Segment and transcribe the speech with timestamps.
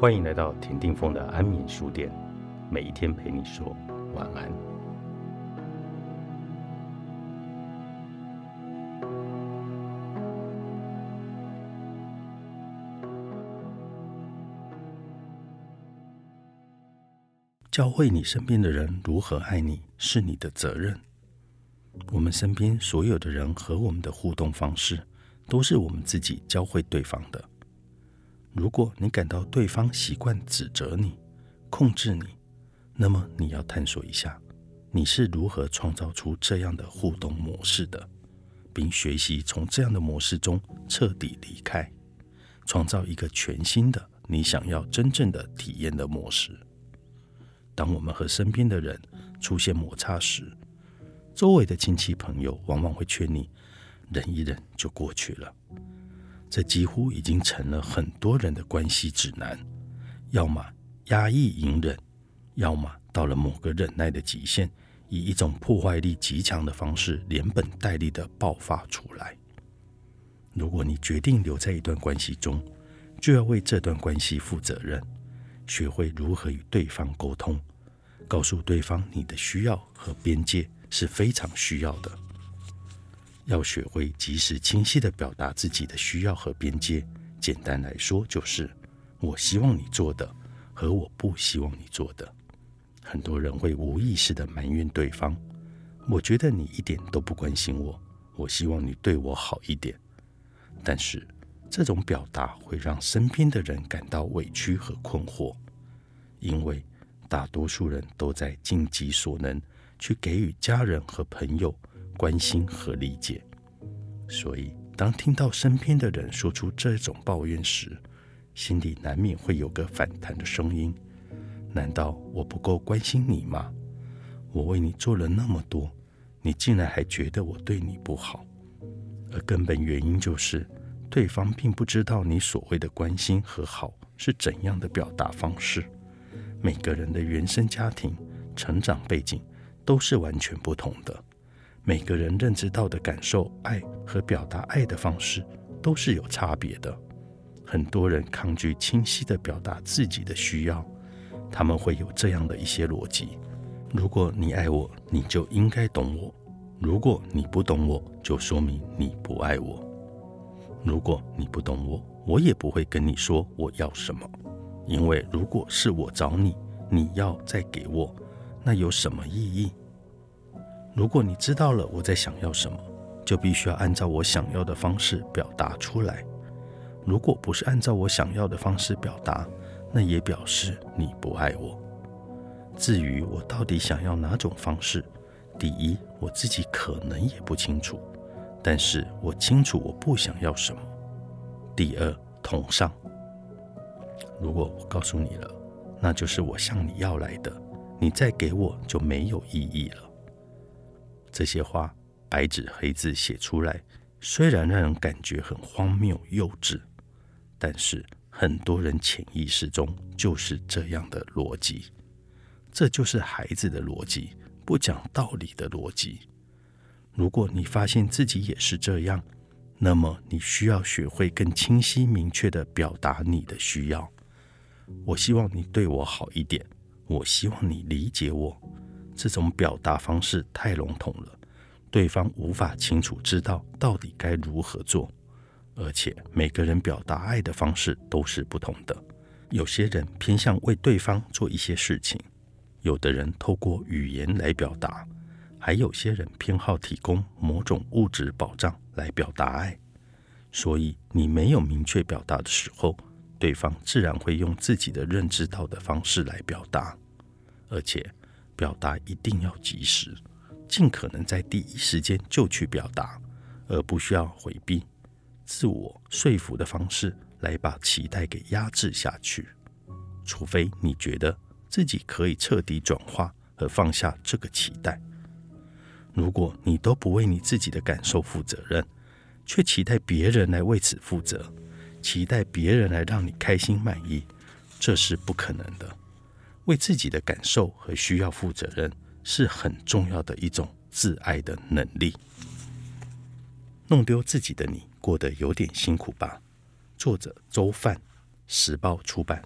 [0.00, 2.10] 欢迎来到田定峰的安眠书店，
[2.70, 3.76] 每一天陪你说
[4.14, 4.50] 晚安。
[17.70, 20.98] 教会你身边的人如何爱你，是你的责任。
[22.10, 24.98] 我们身边所有的人和我们的互动方式，
[25.46, 27.49] 都是我们自己教会对方的。
[28.52, 31.16] 如果你感到对方习惯指责你、
[31.70, 32.24] 控制你，
[32.94, 34.40] 那么你要探索一下，
[34.90, 38.08] 你是如何创造出这样的互动模式的，
[38.72, 41.90] 并学习从这样的模式中彻底离开，
[42.66, 46.58] 创造一个全新的你想要真正的体验的模式。
[47.74, 49.00] 当我们和身边的人
[49.40, 50.52] 出现摩擦时，
[51.34, 53.48] 周围的亲戚朋友往往会劝你
[54.12, 55.54] 忍一忍就过去了。
[56.50, 59.56] 这几乎已经成了很多人的关系指南：
[60.30, 60.64] 要么
[61.06, 61.96] 压抑隐忍，
[62.56, 64.68] 要么到了某个忍耐的极限，
[65.08, 69.36] 以一种破坏力极强的方式连本带利的爆发出来。
[70.52, 72.60] 如果你决定留在一段关系中，
[73.20, 75.00] 就要为这段关系负责任，
[75.68, 77.60] 学会如何与对方沟通，
[78.26, 82.10] 告诉对方你的需要和边界是非常需要的。
[83.50, 87.04] 要学会及时清晰地表达自己的需要和边界。
[87.40, 88.70] 简单来说，就是
[89.18, 90.32] 我希望你做的
[90.72, 92.32] 和我不希望你做的。
[93.02, 95.36] 很多人会无意识地埋怨对方
[96.08, 98.00] ：“我觉得你一点都不关心我，
[98.36, 99.98] 我希望你对我好一点。”
[100.84, 101.26] 但是
[101.68, 105.56] 这种表达会让身边的人感到委屈和困惑，
[106.38, 106.84] 因为
[107.28, 109.60] 大多数人都在尽己所能
[109.98, 111.74] 去给予家人和朋友。
[112.20, 113.42] 关心和理解，
[114.28, 117.96] 所以当听到身边的人说出这种抱怨时，
[118.54, 120.94] 心里难免会有个反弹的声音：
[121.72, 123.72] 难道我不够关心你吗？
[124.52, 125.90] 我为你做了那么多，
[126.42, 128.44] 你竟然还觉得我对你不好？
[129.32, 130.68] 而根本原因就是，
[131.08, 135.82] 对方并不知道你所谓的关心和好是怎样的表达方式。
[136.60, 138.14] 每个人的原生家庭、
[138.54, 139.42] 成长背景
[139.86, 141.24] 都是完全不同的。
[141.90, 145.44] 每个人认知到的感受爱和表达爱的方式
[145.82, 146.96] 都是有差别的。
[147.66, 150.86] 很多人抗拒清晰的表达自己的需要，
[151.50, 153.30] 他们会有这样的一些逻辑：
[153.92, 156.32] 如果你爱我，你就应该懂我；
[156.78, 159.84] 如果你不懂我，就说明你不爱我；
[160.84, 164.30] 如果你不懂我，我也不会跟你说我要什么，
[164.86, 166.54] 因为如果是我找你，
[166.88, 168.14] 你要再给我，
[168.62, 169.72] 那有什么意义？
[170.94, 172.78] 如果你知道了我在想要什么，
[173.24, 176.24] 就必须要按照我想要的方式表达出来。
[177.04, 179.46] 如果不是按照我想要的方式表达，
[179.92, 181.78] 那也表示你不爱我。
[182.76, 185.04] 至于我到底想要哪种方式，
[185.58, 188.00] 第一，我自己可能也不清楚，
[188.62, 190.80] 但是我清楚我不想要什么。
[191.76, 192.90] 第二，同上。
[194.40, 195.50] 如果我告诉你了，
[196.00, 197.52] 那就是我向你要来的，
[197.98, 200.09] 你再给我就没有意义了。
[201.32, 201.94] 这些话
[202.28, 203.82] 白纸黑字写出来，
[204.20, 206.80] 虽然让人感觉很荒谬幼稚，
[207.58, 211.86] 但是很多人潜意识中就是这样的逻辑。
[212.72, 214.30] 这就是孩子的逻辑，
[214.64, 216.20] 不讲道理的逻辑。
[217.12, 219.22] 如果你发现自己也是这样，
[219.76, 224.08] 那么你需要学会更清晰明确的表达你的需要。
[225.04, 226.64] 我希望你对我好一点，
[227.06, 228.60] 我希望你理解我。
[229.22, 231.38] 这种表达方式太笼统了，
[231.90, 235.12] 对方无法清楚知道到底该如何做。
[235.74, 238.96] 而且每个人表达爱的方式都是不同的，
[239.50, 242.18] 有些人偏向为对方做一些事情，
[242.80, 245.06] 有的人透过语言来表达，
[245.58, 249.78] 还有些人偏好提供某种物质保障来表达爱。
[250.50, 252.96] 所以你没有明确表达的时候，
[253.38, 256.96] 对方自然会用自己的认知到的方式来表达，
[257.68, 258.10] 而且。
[258.60, 260.14] 表达一定要及时，
[260.68, 263.18] 尽可能在第一时间就去表达，
[263.68, 264.84] 而不需要回避、
[265.46, 269.48] 自我说服的方式来把期待给压制下去。
[270.26, 271.34] 除非你觉得
[271.70, 275.00] 自己可以彻底转化和放下这个期待。
[276.12, 278.84] 如果你都不为你自己的感受负责任，
[279.46, 281.50] 却期待别人来为此负责，
[282.02, 284.22] 期待别人来让你开心满意，
[284.78, 285.96] 这是不可能的。
[286.70, 288.88] 为自己的感受和需要负责任
[289.24, 292.14] 是很重要的一种自爱的能力。
[293.88, 296.40] 弄丢自己的你，过得有点辛苦吧？
[296.96, 298.00] 作者：周范，
[298.46, 299.42] 时报出版。